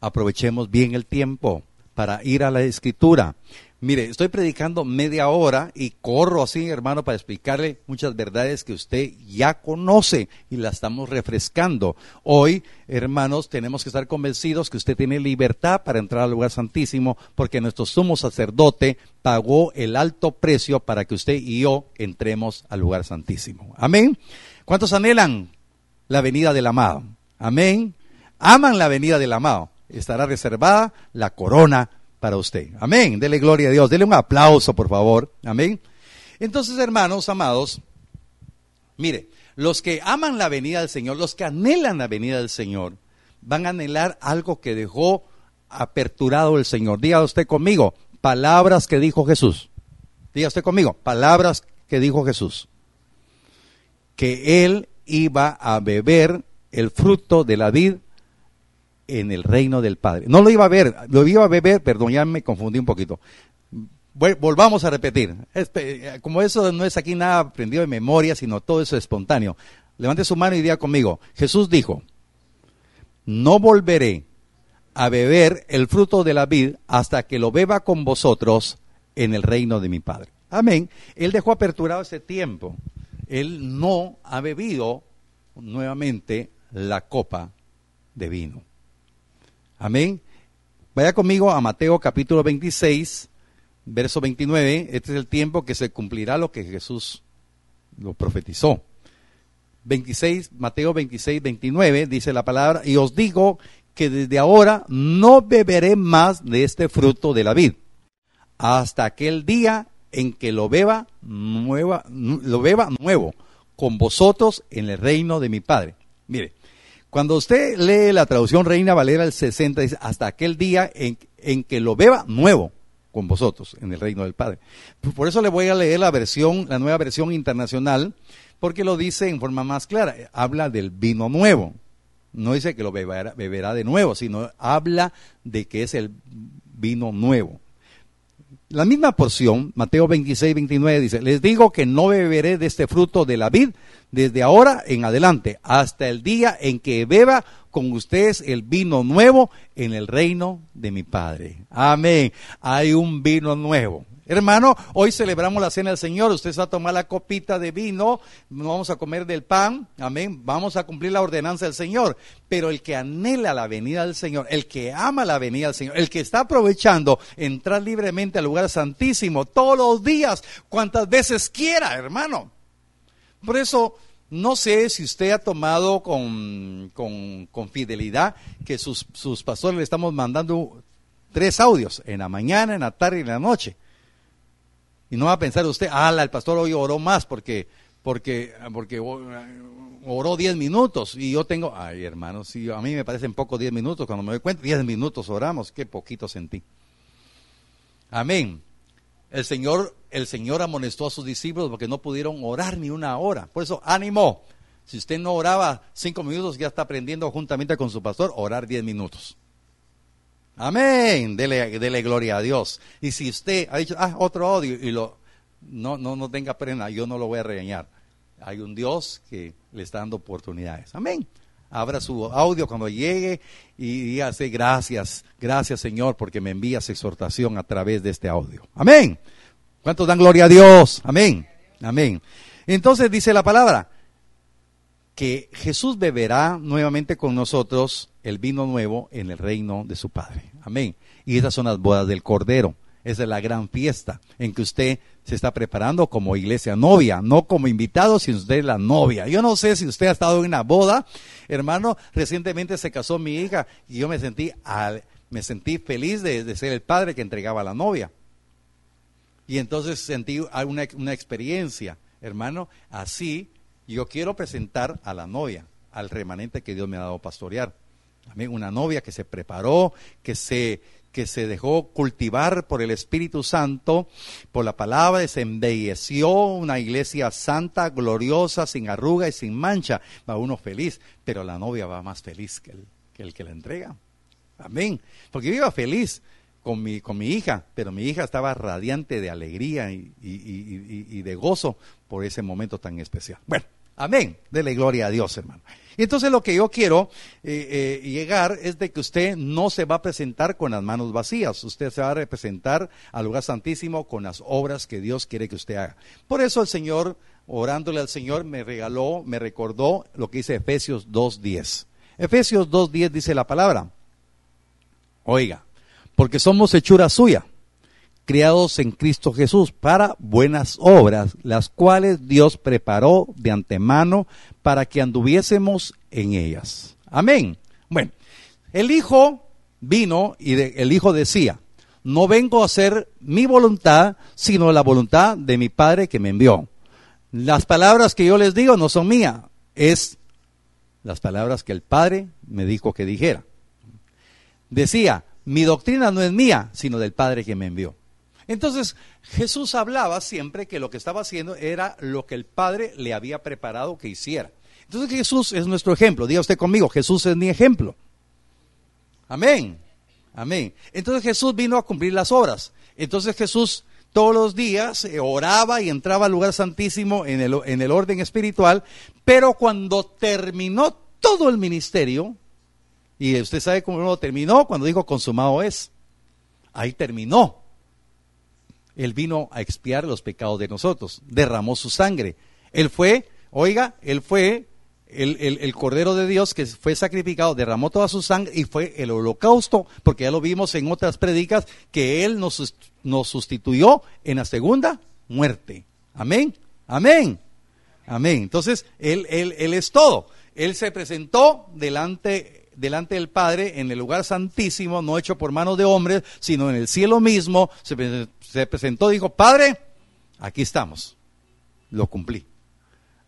[0.00, 1.62] aprovechemos bien el tiempo
[1.94, 3.36] para ir a la escritura.
[3.80, 9.12] Mire, estoy predicando media hora y corro así, hermano, para explicarle muchas verdades que usted
[9.26, 11.94] ya conoce y la estamos refrescando.
[12.22, 17.18] Hoy, hermanos, tenemos que estar convencidos que usted tiene libertad para entrar al lugar santísimo
[17.34, 22.80] porque nuestro sumo sacerdote pagó el alto precio para que usted y yo entremos al
[22.80, 23.74] lugar santísimo.
[23.76, 24.16] Amén.
[24.64, 25.50] ¿Cuántos anhelan
[26.08, 27.02] la venida del amado?
[27.38, 27.94] Amén.
[28.38, 29.68] Aman la venida del amado.
[29.90, 31.90] Estará reservada la corona
[32.24, 32.70] para usted.
[32.80, 33.20] Amén.
[33.20, 33.90] Dele gloria a Dios.
[33.90, 35.30] Dele un aplauso, por favor.
[35.44, 35.78] Amén.
[36.40, 37.82] Entonces, hermanos amados,
[38.96, 42.94] mire, los que aman la venida del Señor, los que anhelan la venida del Señor,
[43.42, 45.24] van a anhelar algo que dejó
[45.68, 46.98] aperturado el Señor.
[46.98, 49.68] Diga usted conmigo, palabras que dijo Jesús.
[50.32, 52.68] Diga usted conmigo, palabras que dijo Jesús.
[54.16, 57.96] Que él iba a beber el fruto de la vid
[59.06, 60.26] en el reino del Padre.
[60.28, 63.20] No lo iba a ver, lo iba a beber, perdón, ya me confundí un poquito.
[64.14, 65.34] Volvamos a repetir.
[66.20, 69.56] Como eso no es aquí nada aprendido de memoria, sino todo eso es espontáneo.
[69.98, 71.20] Levante su mano y diga conmigo.
[71.34, 72.02] Jesús dijo,
[73.26, 74.26] no volveré
[74.94, 78.78] a beber el fruto de la vid hasta que lo beba con vosotros
[79.16, 80.30] en el reino de mi Padre.
[80.50, 80.88] Amén.
[81.16, 82.76] Él dejó aperturado ese tiempo.
[83.26, 85.02] Él no ha bebido
[85.56, 87.52] nuevamente la copa
[88.14, 88.62] de vino.
[89.84, 90.22] Amén.
[90.94, 93.28] Vaya conmigo a Mateo capítulo 26,
[93.84, 94.88] verso 29.
[94.92, 97.22] Este es el tiempo que se cumplirá lo que Jesús
[97.98, 98.82] lo profetizó.
[99.84, 103.58] 26, Mateo 26, 29 dice la palabra, y os digo
[103.92, 107.74] que desde ahora no beberé más de este fruto de la vid,
[108.56, 113.34] hasta aquel día en que lo beba, lo beba nuevo
[113.76, 115.94] con vosotros en el reino de mi Padre.
[116.26, 116.54] Mire,
[117.14, 121.62] cuando usted lee la traducción Reina Valera del 60, dice, hasta aquel día en, en,
[121.62, 122.72] que lo beba nuevo
[123.12, 124.58] con vosotros en el reino del Padre.
[125.14, 128.14] Por eso le voy a leer la versión, la nueva versión internacional,
[128.58, 130.16] porque lo dice en forma más clara.
[130.32, 131.74] Habla del vino nuevo.
[132.32, 135.12] No dice que lo beberá, beberá de nuevo, sino habla
[135.44, 136.10] de que es el
[136.64, 137.60] vino nuevo.
[138.70, 143.24] La misma porción, Mateo 26, 29 dice, les digo que no beberé de este fruto
[143.24, 143.70] de la vid
[144.14, 149.50] desde ahora en adelante, hasta el día en que beba con ustedes el vino nuevo
[149.74, 151.66] en el reino de mi Padre.
[151.70, 152.32] Amén.
[152.60, 154.06] Hay un vino nuevo.
[154.26, 156.30] Hermano, hoy celebramos la cena del Señor.
[156.30, 160.40] Usted va a tomar la copita de vino, vamos a comer del pan, amén.
[160.44, 162.16] Vamos a cumplir la ordenanza del Señor.
[162.48, 165.98] Pero el que anhela la venida del Señor, el que ama la venida del Señor,
[165.98, 171.94] el que está aprovechando entrar libremente al lugar santísimo todos los días, cuantas veces quiera,
[171.94, 172.53] hermano.
[173.44, 173.94] Por eso,
[174.30, 180.12] no sé si usted ha tomado con, con, fidelidad que sus, sus pastores le estamos
[180.12, 180.82] mandando
[181.32, 183.76] tres audios, en la mañana, en la tarde y en la noche.
[185.10, 187.68] Y no va a pensar usted, ah, el pastor hoy oró más porque,
[188.02, 193.34] porque, porque oró 10 minutos y yo tengo, ay hermano, si a mí me parecen
[193.34, 196.62] poco 10 minutos, cuando me doy cuenta, 10 minutos oramos, qué poquito sentí.
[198.10, 198.62] Amén.
[199.34, 203.48] El Señor, el Señor amonestó a sus discípulos porque no pudieron orar ni una hora.
[203.52, 204.44] Por eso, ánimo.
[204.84, 208.84] Si usted no oraba cinco minutos, ya está aprendiendo juntamente con su pastor orar 10
[208.84, 209.36] minutos.
[210.54, 211.36] Amén.
[211.36, 212.80] Dele, dele gloria a Dios.
[213.00, 215.16] Y si usted ha dicho, ah, otro audio, y lo,
[215.62, 217.88] no, no, no tenga pena, yo no lo voy a regañar.
[218.40, 220.94] Hay un Dios que le está dando oportunidades.
[220.94, 221.26] Amén.
[221.74, 223.40] Abra su audio cuando llegue
[223.76, 228.62] y dígase gracias, gracias Señor porque me envías exhortación a través de este audio.
[228.76, 229.18] Amén.
[229.82, 231.00] ¿Cuántos dan gloria a Dios?
[231.02, 231.48] Amén.
[231.82, 232.22] Amén.
[232.68, 233.90] Entonces dice la palabra
[235.16, 240.52] que Jesús beberá nuevamente con nosotros el vino nuevo en el reino de su Padre.
[240.62, 240.94] Amén.
[241.24, 242.76] Y esas son las bodas del Cordero.
[243.02, 247.46] Esa es la gran fiesta en que usted se está preparando como iglesia novia, no
[247.46, 249.26] como invitado, sino usted es la novia.
[249.26, 251.06] Yo no sé si usted ha estado en una boda,
[251.48, 254.52] hermano, recientemente se casó mi hija y yo me sentí,
[255.30, 258.10] me sentí feliz de, ser el padre que entregaba a la novia.
[259.46, 263.50] Y entonces sentí una, una experiencia, hermano, así
[263.86, 267.74] yo quiero presentar a la novia, al remanente que Dios me ha dado pastorear.
[268.30, 268.50] Amén.
[268.50, 270.80] Una novia que se preparó, que se,
[271.14, 274.08] que se dejó cultivar por el Espíritu Santo,
[274.50, 280.02] por la palabra, se embelleció una iglesia santa, gloriosa, sin arruga y sin mancha.
[280.28, 283.52] Va uno feliz, pero la novia va más feliz que el que, el que la
[283.52, 283.96] entrega.
[284.58, 285.00] Amén.
[285.30, 286.20] Porque yo iba feliz
[286.64, 291.34] con mi, con mi hija, pero mi hija estaba radiante de alegría y, y de
[291.36, 293.38] gozo por ese momento tan especial.
[293.46, 294.36] Bueno, amén.
[294.50, 295.62] Dele gloria a Dios, hermano.
[295.96, 297.08] Y entonces lo que yo quiero
[297.42, 301.12] eh, eh, llegar es de que usted no se va a presentar con las manos
[301.12, 305.48] vacías, usted se va a representar al lugar santísimo con las obras que Dios quiere
[305.48, 305.96] que usted haga.
[306.26, 311.08] Por eso el Señor, orándole al Señor, me regaló, me recordó lo que dice Efesios
[311.08, 311.86] 2.10.
[312.18, 313.90] Efesios 2.10 dice la palabra,
[315.24, 315.64] oiga,
[316.14, 317.44] porque somos hechura suya
[318.24, 324.26] criados en Cristo Jesús para buenas obras, las cuales Dios preparó de antemano
[324.62, 326.96] para que anduviésemos en ellas.
[327.06, 327.58] Amén.
[327.88, 328.10] Bueno,
[328.72, 329.46] el Hijo
[329.80, 331.60] vino y el Hijo decía,
[332.02, 336.68] no vengo a hacer mi voluntad, sino la voluntad de mi Padre que me envió.
[337.32, 339.40] Las palabras que yo les digo no son mías,
[339.74, 340.18] es
[341.02, 343.44] las palabras que el Padre me dijo que dijera.
[344.70, 347.96] Decía, mi doctrina no es mía, sino del Padre que me envió.
[348.46, 353.14] Entonces Jesús hablaba siempre que lo que estaba haciendo era lo que el Padre le
[353.14, 354.50] había preparado que hiciera.
[354.84, 356.26] Entonces Jesús es nuestro ejemplo.
[356.26, 357.94] Diga usted conmigo, Jesús es mi ejemplo.
[359.28, 359.78] Amén.
[360.34, 360.74] Amén.
[360.92, 362.72] Entonces Jesús vino a cumplir las obras.
[362.96, 367.82] Entonces Jesús todos los días eh, oraba y entraba al lugar santísimo en el, en
[367.82, 368.84] el orden espiritual,
[369.24, 372.36] pero cuando terminó todo el ministerio,
[373.18, 375.90] y usted sabe cómo lo terminó, cuando dijo consumado es,
[376.72, 377.63] ahí terminó.
[378.96, 382.36] Él vino a expiar los pecados de nosotros, derramó su sangre.
[382.72, 384.68] Él fue, oiga, Él fue
[385.08, 389.86] el, Cordero de Dios que fue sacrificado, derramó toda su sangre y fue el holocausto,
[390.02, 395.00] porque ya lo vimos en otras predicas, que Él nos, nos sustituyó en la segunda
[395.28, 395.84] muerte.
[396.14, 396.54] Amén,
[396.86, 397.38] amén,
[398.06, 398.42] amén.
[398.42, 400.26] Entonces, Él, él, él es todo.
[400.54, 405.78] Él se presentó delante delante del Padre en el lugar santísimo, no hecho por manos
[405.78, 409.78] de hombres, sino en el cielo mismo, se, se presentó y dijo, Padre,
[410.38, 411.16] aquí estamos,
[411.90, 412.46] lo cumplí.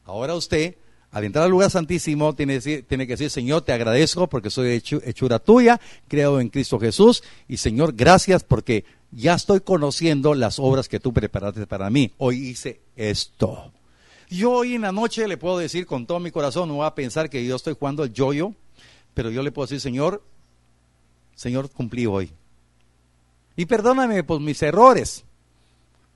[0.05, 0.77] Ahora usted,
[1.11, 5.39] al entrar al lugar santísimo, tiene, tiene que decir, Señor, te agradezco porque soy hechura
[5.39, 11.01] tuya, creado en Cristo Jesús, y Señor, gracias porque ya estoy conociendo las obras que
[11.01, 12.13] tú preparaste para mí.
[12.19, 13.73] Hoy hice esto.
[14.29, 16.95] Yo hoy en la noche le puedo decir con todo mi corazón, no va a
[16.95, 18.53] pensar que yo estoy jugando el yoyo,
[19.17, 20.23] pero yo le puedo decir, Señor,
[21.35, 22.31] Señor, cumplí hoy.
[23.57, 25.25] Y perdóname por mis errores.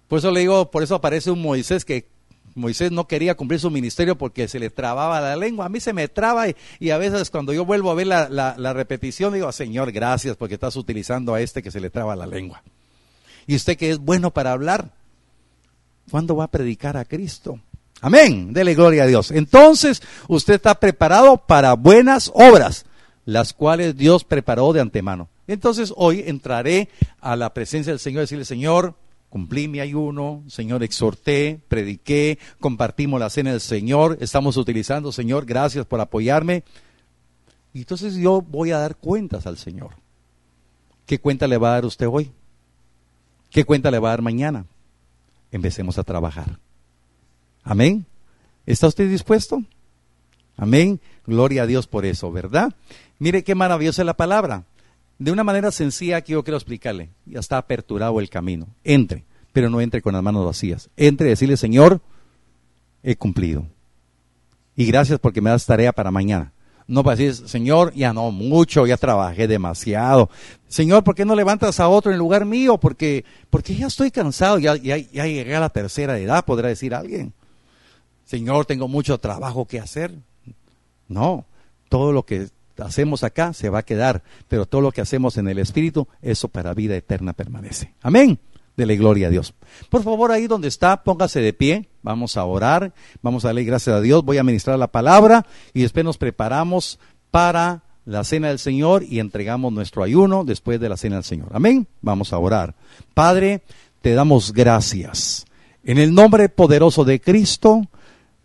[0.06, 2.06] Por eso le digo, por eso aparece un Moisés que
[2.54, 5.64] Moisés no quería cumplir su ministerio porque se le trababa la lengua.
[5.64, 6.44] A mí se me traba
[6.78, 10.54] y, a veces cuando yo vuelvo a ver la, la, repetición digo, Señor, gracias porque
[10.56, 12.62] estás utilizando a este que se le traba la lengua.
[13.46, 14.90] Y usted que es bueno para hablar,
[16.10, 17.60] ¿cuándo va a predicar a Cristo?
[18.02, 19.30] Amén, dele gloria a Dios.
[19.30, 22.84] Entonces, usted está preparado para buenas obras
[23.30, 25.28] las cuales Dios preparó de antemano.
[25.46, 26.88] Entonces hoy entraré
[27.20, 28.96] a la presencia del Señor y decirle, Señor,
[29.28, 35.86] cumplí mi ayuno, Señor, exhorté, prediqué, compartimos la cena del Señor, estamos utilizando, Señor, gracias
[35.86, 36.64] por apoyarme.
[37.72, 39.90] Y entonces yo voy a dar cuentas al Señor.
[41.06, 42.32] ¿Qué cuenta le va a dar usted hoy?
[43.50, 44.64] ¿Qué cuenta le va a dar mañana?
[45.52, 46.58] Empecemos a trabajar.
[47.62, 48.06] Amén.
[48.66, 49.62] ¿Está usted dispuesto?
[50.56, 51.00] Amén.
[51.26, 52.74] Gloria a Dios por eso, ¿verdad?
[53.20, 54.64] Mire qué maravillosa es la palabra.
[55.18, 57.11] De una manera sencilla que yo quiero explicarle.
[57.26, 58.66] Ya está aperturado el camino.
[58.83, 60.88] Entre, pero no entre con las manos vacías.
[60.96, 62.00] Entre y decirle, Señor,
[63.02, 63.66] he cumplido.
[64.74, 66.52] Y gracias porque me das tarea para mañana.
[66.87, 70.30] No para decir, Señor, ya no mucho, ya trabajé demasiado.
[70.66, 72.78] Señor, ¿por qué no levantas a otro en lugar mío?
[72.78, 76.94] Porque, porque ya estoy cansado, ya, ya, ya llegué a la tercera edad, podrá decir
[76.94, 77.35] alguien.
[78.24, 80.14] Señor, tengo mucho trabajo que hacer.
[81.06, 81.44] No,
[81.90, 82.48] todo lo que
[82.86, 86.48] hacemos acá se va a quedar, pero todo lo que hacemos en el Espíritu, eso
[86.48, 87.94] para vida eterna permanece.
[88.02, 88.38] Amén.
[88.76, 89.54] De la gloria a Dios.
[89.90, 91.88] Por favor, ahí donde está, póngase de pie.
[92.02, 92.94] Vamos a orar.
[93.20, 94.24] Vamos a darle gracias a Dios.
[94.24, 96.98] Voy a ministrar la palabra y después nos preparamos
[97.30, 101.48] para la cena del Señor y entregamos nuestro ayuno después de la cena del Señor.
[101.52, 101.86] Amén.
[102.00, 102.74] Vamos a orar.
[103.12, 103.62] Padre,
[104.00, 105.44] te damos gracias.
[105.84, 107.82] En el nombre poderoso de Cristo,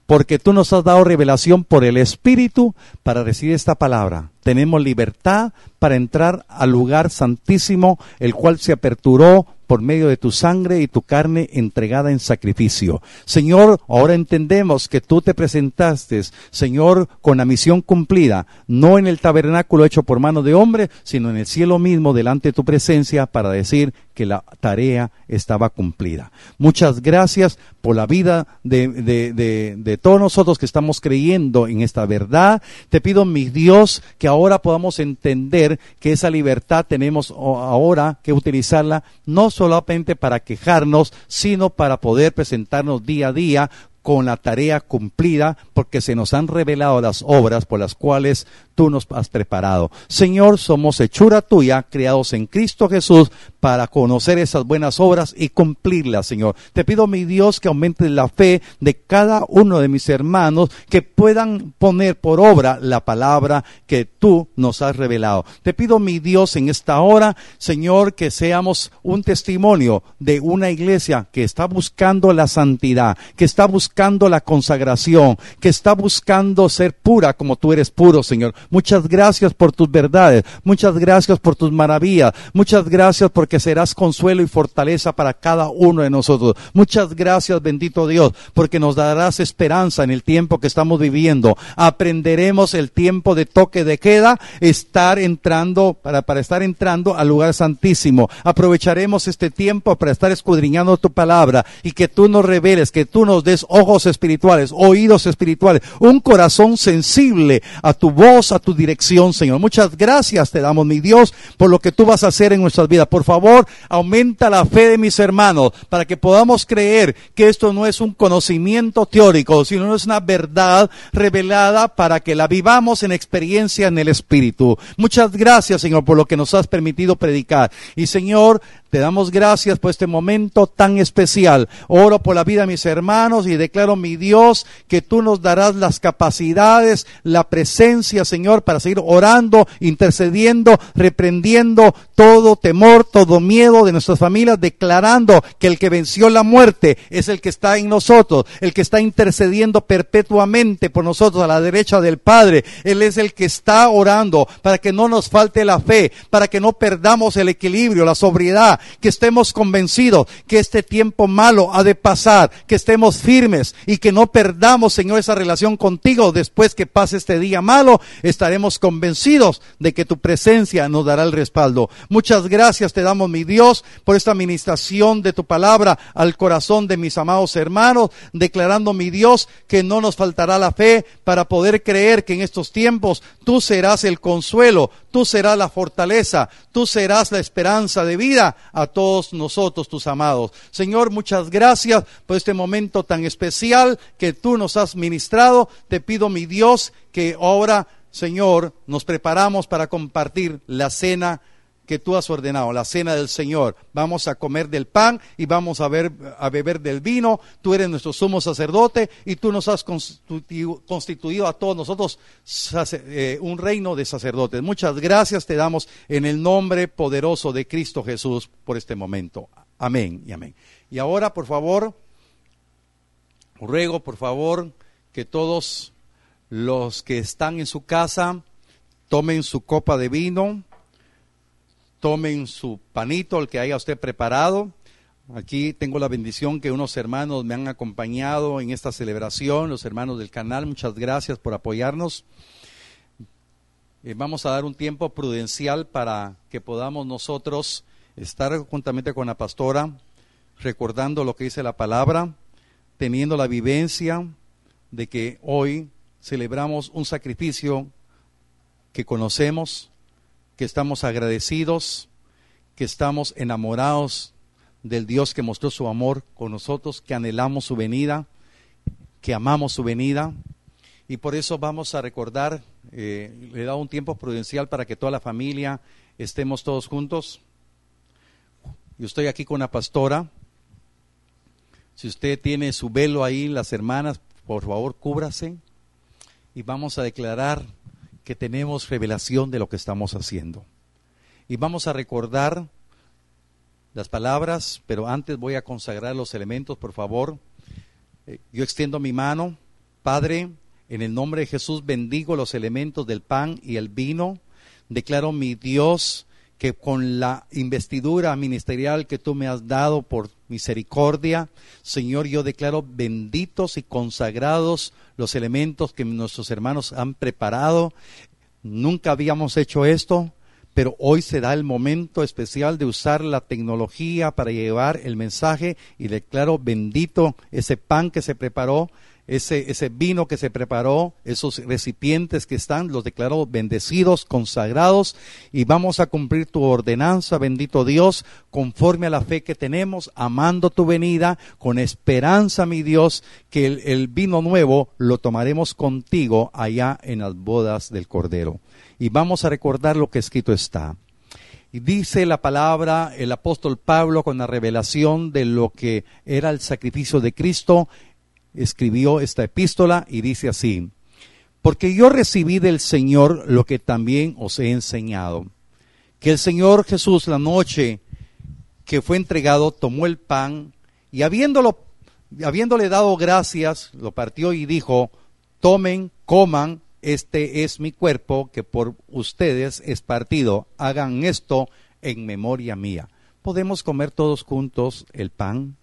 [0.05, 4.31] porque tú nos has dado revelación por el Espíritu para recibir esta palabra.
[4.43, 10.31] Tenemos libertad para entrar al lugar santísimo, el cual se aperturó por medio de tu
[10.31, 13.01] sangre y tu carne entregada en sacrificio.
[13.25, 19.19] Señor, ahora entendemos que tú te presentaste, Señor, con la misión cumplida, no en el
[19.19, 23.25] tabernáculo hecho por mano de hombre, sino en el cielo mismo delante de tu presencia
[23.25, 26.31] para decir que la tarea estaba cumplida.
[26.57, 32.63] Muchas gracias por la vida de, de, todos nosotros que estamos creyendo en esta verdad.
[32.89, 39.03] Te pido, mi Dios, que ahora podamos entender que esa libertad tenemos ahora que utilizarla
[39.25, 43.69] no solamente para quejarnos, sino para poder presentarnos día a día
[44.05, 48.91] con la tarea cumplida, porque se nos han revelado las obras por las cuales tú
[48.91, 49.89] nos has preparado.
[50.07, 56.27] Señor, somos hechura tuya, creados en Cristo Jesús, para conocer esas buenas obras y cumplirlas,
[56.27, 56.55] Señor.
[56.73, 61.01] Te pido, mi Dios, que aumente la fe de cada uno de mis hermanos, que
[61.01, 65.45] puedan poner por obra la palabra que tú nos has revelado.
[65.63, 71.27] Te pido, mi Dios, en esta hora, Señor, que seamos un testimonio de una iglesia
[71.31, 77.33] que está buscando la santidad, que está buscando la consagración, que está buscando ser pura
[77.33, 78.53] como tú eres puro, Señor.
[78.69, 80.43] Muchas gracias por tus verdades.
[80.65, 82.33] Muchas gracias por tus maravillas.
[82.53, 86.55] Muchas gracias porque serás consuelo y fortaleza para cada uno de nosotros.
[86.73, 91.57] Muchas gracias, bendito Dios, porque nos darás esperanza en el tiempo que estamos viviendo.
[91.77, 97.53] Aprenderemos el tiempo de toque de queda, estar entrando, para, para estar entrando al lugar
[97.53, 98.29] santísimo.
[98.43, 103.25] Aprovecharemos este tiempo para estar escudriñando tu palabra y que tú nos reveles, que tú
[103.25, 109.33] nos des ojos espirituales, oídos espirituales, un corazón sensible a tu voz, a tu dirección,
[109.33, 109.59] Señor.
[109.59, 112.87] Muchas gracias te damos, mi Dios, por lo que tú vas a hacer en nuestras
[112.87, 113.07] vidas.
[113.07, 117.85] Por favor, aumenta la fe de mis hermanos para que podamos creer que esto no
[117.85, 123.87] es un conocimiento teórico, sino es una verdad revelada para que la vivamos en experiencia
[123.87, 124.77] en el Espíritu.
[124.97, 127.71] Muchas gracias, Señor, por lo que nos has permitido predicar.
[127.95, 128.61] Y, Señor,
[128.95, 131.67] te damos gracias por este momento tan especial.
[131.89, 135.75] Oro por la vida de mis hermanos y declaro, mi Dios, que tú nos darás
[135.75, 143.91] las capacidades, la presencia, Señor, para seguir orando, intercediendo, reprendiendo todo temor, todo miedo de
[143.91, 148.45] nuestras familias, declarando que el que venció la muerte es el que está en nosotros,
[148.61, 152.63] el que está intercediendo perpetuamente por nosotros a la derecha del Padre.
[152.85, 156.61] Él es el que está orando para que no nos falte la fe, para que
[156.61, 161.95] no perdamos el equilibrio, la sobriedad, que estemos convencidos que este tiempo malo ha de
[161.95, 167.17] pasar, que estemos firmes y que no perdamos, Señor, esa relación contigo después que pase
[167.17, 171.89] este día malo, estaremos convencidos de que tu presencia nos dará el respaldo.
[172.09, 176.97] Muchas gracias te damos, mi Dios, por esta administración de tu palabra al corazón de
[176.97, 182.25] mis amados hermanos, declarando, mi Dios, que no nos faltará la fe para poder creer
[182.25, 187.39] que en estos tiempos tú serás el consuelo, tú serás la fortaleza, tú serás la
[187.39, 190.51] esperanza de vida a todos nosotros, tus amados.
[190.69, 195.69] Señor, muchas gracias por este momento tan especial que tú nos has ministrado.
[195.87, 201.41] Te pido, mi Dios, que ahora, Señor, nos preparamos para compartir la cena
[201.85, 203.75] que tú has ordenado, la cena del Señor.
[203.93, 207.39] Vamos a comer del pan y vamos a, ver, a beber del vino.
[207.61, 212.19] Tú eres nuestro sumo sacerdote y tú nos has constituido, a todos nosotros
[212.91, 214.61] eh, un reino de sacerdotes.
[214.61, 219.49] Muchas gracias te damos en el nombre poderoso de Cristo Jesús por este momento.
[219.77, 220.55] Amén y amén.
[220.89, 221.93] Y ahora, por favor,
[223.55, 224.71] ruego, por favor,
[225.11, 225.93] que todos
[226.49, 228.43] los que están en su casa
[229.09, 230.63] tomen su copa de vino
[232.05, 234.71] tomen su panito, el que haya usted preparado.
[235.33, 240.19] Aquí tengo la bendición que unos hermanos me han acompañado en esta celebración, los hermanos
[240.19, 242.23] del canal, muchas gracias por apoyarnos.
[244.03, 247.83] Eh, vamos a dar un tiempo prudencial para que podamos nosotros
[248.15, 249.97] estar juntamente con la pastora,
[250.59, 252.35] recordando lo que dice la palabra,
[252.97, 254.27] teniendo la vivencia
[254.91, 255.89] de que hoy
[256.21, 257.87] celebramos un sacrificio
[258.93, 259.89] que conocemos,
[260.55, 262.09] que estamos agradecidos,
[262.75, 264.33] que estamos enamorados
[264.83, 268.27] del Dios que mostró su amor con nosotros, que anhelamos su venida,
[269.21, 270.33] que amamos su venida.
[271.07, 274.95] Y por eso vamos a recordar, eh, le he dado un tiempo prudencial para que
[274.95, 275.81] toda la familia
[276.17, 277.41] estemos todos juntos.
[278.97, 280.29] Yo estoy aquí con la pastora.
[281.95, 285.57] Si usted tiene su velo ahí, las hermanas, por favor, cúbrase.
[286.53, 287.65] Y vamos a declarar
[288.25, 290.65] que tenemos revelación de lo que estamos haciendo.
[291.47, 292.67] Y vamos a recordar
[293.93, 297.37] las palabras, pero antes voy a consagrar los elementos, por favor.
[298.25, 299.57] Eh, yo extiendo mi mano.
[300.01, 300.49] Padre,
[300.89, 304.39] en el nombre de Jesús bendigo los elementos del pan y el vino.
[304.89, 306.25] Declaro mi Dios
[306.57, 311.49] que con la investidura ministerial que tú me has dado por misericordia,
[311.81, 317.93] Señor, yo declaro benditos y consagrados los elementos que nuestros hermanos han preparado.
[318.63, 320.31] Nunca habíamos hecho esto,
[320.73, 326.07] pero hoy será el momento especial de usar la tecnología para llevar el mensaje y
[326.07, 328.89] declaro bendito ese pan que se preparó
[329.27, 335.15] ese, vino que se preparó, esos recipientes que están, los declaró bendecidos, consagrados,
[335.51, 340.69] y vamos a cumplir tu ordenanza, bendito Dios, conforme a la fe que tenemos, amando
[340.69, 346.99] tu venida, con esperanza, mi Dios, que el, el vino nuevo lo tomaremos contigo allá
[347.01, 348.59] en las bodas del Cordero.
[348.99, 350.95] Y vamos a recordar lo que escrito está.
[351.71, 356.61] Y dice la palabra el apóstol Pablo con la revelación de lo que era el
[356.61, 357.89] sacrificio de Cristo
[358.57, 360.89] escribió esta epístola y dice así,
[361.61, 365.47] porque yo recibí del Señor lo que también os he enseñado,
[366.19, 368.01] que el Señor Jesús la noche
[368.85, 370.73] que fue entregado tomó el pan
[371.11, 371.79] y habiéndolo,
[372.43, 375.09] habiéndole dado gracias, lo partió y dijo,
[375.59, 381.69] tomen, coman, este es mi cuerpo que por ustedes es partido, hagan esto
[382.01, 383.09] en memoria mía.
[383.41, 385.77] ¿Podemos comer todos juntos el pan?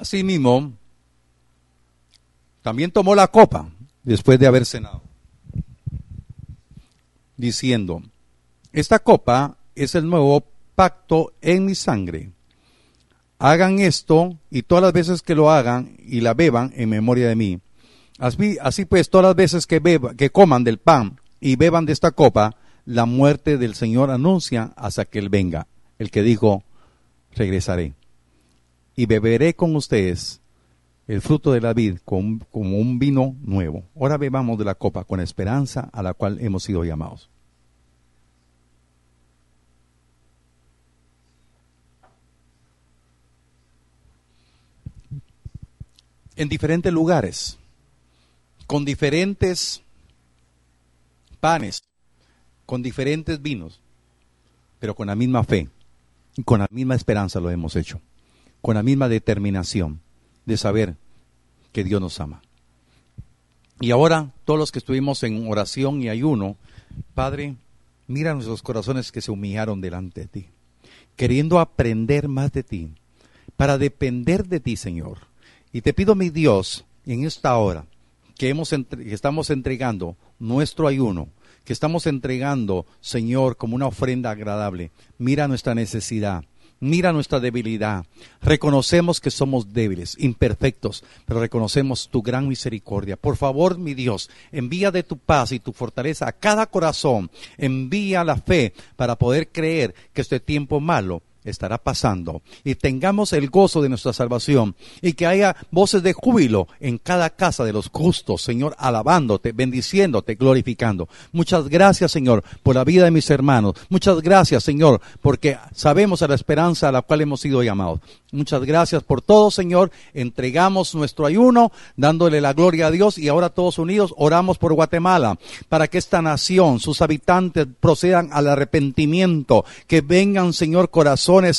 [0.00, 0.72] Asimismo,
[2.62, 3.68] también tomó la copa
[4.02, 5.02] después de haber cenado,
[7.36, 8.02] diciendo,
[8.72, 10.42] esta copa es el nuevo
[10.74, 12.30] pacto en mi sangre.
[13.38, 17.36] Hagan esto y todas las veces que lo hagan y la beban en memoria de
[17.36, 17.60] mí.
[18.18, 22.12] Así, pues, todas las veces que, beba, que coman del pan y beban de esta
[22.12, 25.66] copa, la muerte del Señor anuncia hasta que Él venga.
[25.98, 26.64] El que dijo,
[27.34, 27.99] regresaré
[29.00, 30.42] y beberé con ustedes
[31.08, 33.82] el fruto de la vid como un vino nuevo.
[33.98, 37.30] Ahora bebamos de la copa con esperanza a la cual hemos sido llamados.
[46.36, 47.58] En diferentes lugares,
[48.66, 49.82] con diferentes
[51.40, 51.84] panes,
[52.66, 53.80] con diferentes vinos,
[54.78, 55.70] pero con la misma fe
[56.36, 57.98] y con la misma esperanza lo hemos hecho
[58.62, 60.00] con la misma determinación
[60.46, 60.96] de saber
[61.72, 62.42] que Dios nos ama.
[63.80, 66.56] Y ahora, todos los que estuvimos en oración y ayuno,
[67.14, 67.56] Padre,
[68.06, 70.46] mira nuestros corazones que se humillaron delante de ti,
[71.16, 72.90] queriendo aprender más de ti,
[73.56, 75.18] para depender de ti, Señor.
[75.72, 77.86] Y te pido, mi Dios, en esta hora,
[78.36, 81.28] que, hemos que estamos entregando nuestro ayuno,
[81.64, 86.44] que estamos entregando, Señor, como una ofrenda agradable, mira nuestra necesidad,
[86.80, 88.04] mira nuestra debilidad.
[88.40, 93.16] Reconocemos que somos débiles, imperfectos, pero reconocemos tu gran misericordia.
[93.16, 97.30] Por favor, mi Dios, envía de tu paz y tu fortaleza a cada corazón.
[97.58, 103.48] Envía la fe para poder creer que este tiempo malo estará pasando y tengamos el
[103.48, 107.88] gozo de nuestra salvación y que haya voces de júbilo en cada casa de los
[107.88, 111.08] justos, Señor, alabándote, bendiciéndote, glorificando.
[111.32, 113.74] Muchas gracias, Señor, por la vida de mis hermanos.
[113.88, 118.00] Muchas gracias, Señor, porque sabemos a la esperanza a la cual hemos sido llamados.
[118.32, 119.90] Muchas gracias por todo, Señor.
[120.14, 125.36] Entregamos nuestro ayuno, dándole la gloria a Dios y ahora todos unidos oramos por Guatemala,
[125.68, 130.90] para que esta nación, sus habitantes procedan al arrepentimiento, que vengan, Señor,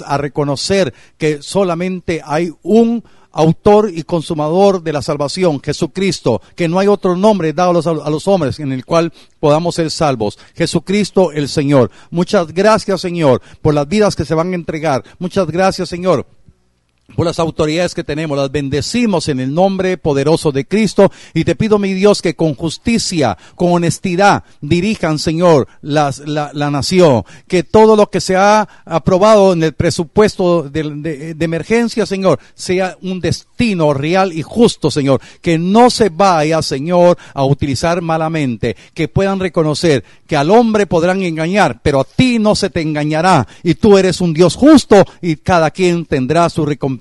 [0.06, 6.80] a reconocer que solamente hay un autor y consumador de la salvación, Jesucristo, que no
[6.80, 10.38] hay otro nombre dado a los, hombres en el cual podamos ser salvos.
[10.56, 11.90] Jesucristo el Señor.
[12.10, 15.04] Muchas gracias, Señor, por las vidas que se van a entregar.
[15.20, 16.26] Muchas gracias, Señor
[17.16, 21.56] por las autoridades que tenemos, las bendecimos en el nombre poderoso de Cristo y te
[21.56, 27.64] pido, mi Dios, que con justicia, con honestidad dirijan, Señor, las, la, la, nación, que
[27.64, 32.98] todo lo que se ha aprobado en el presupuesto de, de, de, emergencia, Señor, sea
[33.02, 39.08] un destino real y justo, Señor, que no se vaya, Señor, a utilizar malamente, que
[39.08, 43.48] puedan reconocer que al hombre podrán engañar, pero a ti no se te engañará.
[43.64, 47.01] Y tú eres un Dios justo y cada quien tendrá su recompensa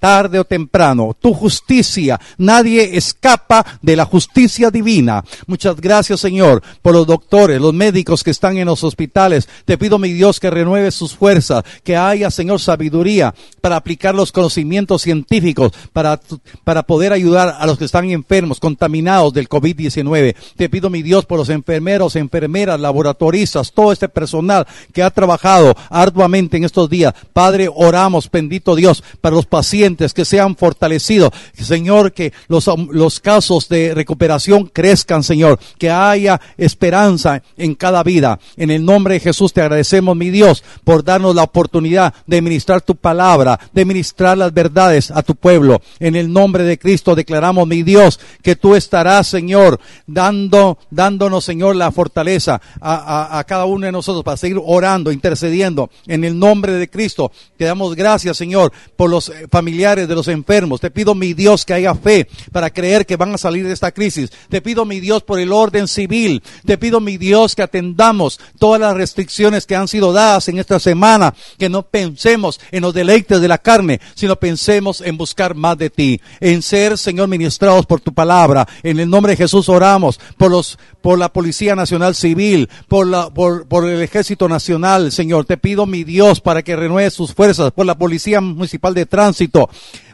[0.00, 1.14] tarde o temprano.
[1.20, 5.22] Tu justicia, nadie escapa de la justicia divina.
[5.46, 9.48] Muchas gracias, Señor, por los doctores, los médicos que están en los hospitales.
[9.64, 14.32] Te pido, mi Dios, que renueve sus fuerzas, que haya, Señor, sabiduría para aplicar los
[14.32, 16.20] conocimientos científicos, para,
[16.64, 20.34] para poder ayudar a los que están enfermos, contaminados del COVID-19.
[20.56, 25.74] Te pido, mi Dios, por los enfermeros, enfermeras, laboratoristas, todo este personal que ha trabajado
[25.90, 27.14] arduamente en estos días.
[27.32, 31.30] Padre, oramos, bendito Dios, para los pacientes que sean fortalecidos.
[31.54, 38.38] Señor, que los, los casos de recuperación crezcan, Señor, que haya esperanza en cada vida.
[38.56, 42.80] En el nombre de Jesús te agradecemos, mi Dios, por darnos la oportunidad de ministrar
[42.82, 45.80] tu palabra, de ministrar las verdades a tu pueblo.
[45.98, 51.76] En el nombre de Cristo declaramos, mi Dios, que tú estarás, Señor, dando, dándonos, Señor,
[51.76, 55.90] la fortaleza a, a, a cada uno de nosotros para seguir orando, intercediendo.
[56.06, 60.80] En el nombre de Cristo te damos gracias, Señor, por los familiares de los enfermos.
[60.80, 63.92] Te pido, mi Dios, que haya fe para creer que van a salir de esta
[63.92, 64.30] crisis.
[64.48, 66.42] Te pido, mi Dios, por el orden civil.
[66.64, 70.78] Te pido, mi Dios, que atendamos todas las restricciones que han sido dadas en esta
[70.78, 71.34] semana.
[71.58, 75.90] Que no pensemos en los deleites de la carne, sino pensemos en buscar más de
[75.90, 78.66] ti, en ser, Señor, ministrados por tu palabra.
[78.82, 83.30] En el nombre de Jesús oramos por los, por la Policía Nacional Civil, por la,
[83.30, 85.44] por, por el Ejército Nacional, Señor.
[85.44, 89.68] Te pido, mi Dios, para que renueve sus fuerzas, por la Policía Municipal de Tránsito,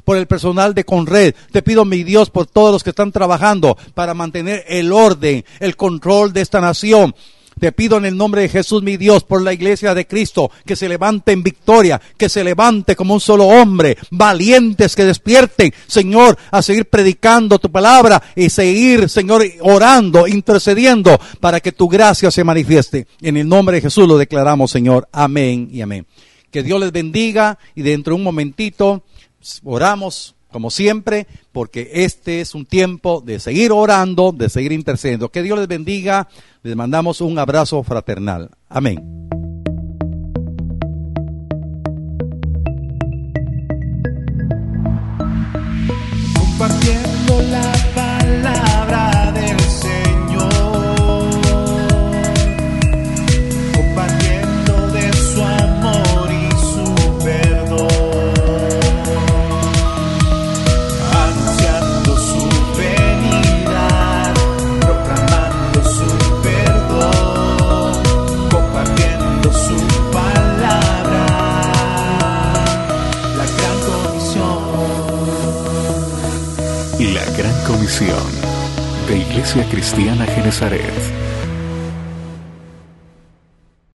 [0.04, 1.34] por el personal de Conred.
[1.52, 5.76] Te pido, mi Dios, por todos los que están trabajando para mantener el orden, el
[5.76, 7.14] control de esta nación.
[7.60, 10.76] Te pido en el nombre de Jesús, mi Dios, por la iglesia de Cristo, que
[10.76, 16.38] se levante en victoria, que se levante como un solo hombre, valientes que despierten, Señor,
[16.50, 22.44] a seguir predicando tu palabra y seguir, Señor, orando, intercediendo para que tu gracia se
[22.44, 23.06] manifieste.
[23.20, 25.06] En el nombre de Jesús lo declaramos, Señor.
[25.12, 26.06] Amén y amén.
[26.50, 29.02] Que Dios les bendiga y dentro de un momentito
[29.64, 35.30] oramos como siempre, porque este es un tiempo de seguir orando, de seguir intercediendo.
[35.30, 36.28] Que Dios les bendiga.
[36.62, 38.50] Les mandamos un abrazo fraternal.
[38.68, 39.39] Amén.
[79.40, 81.29] Iglesia Cristiana Genezaret.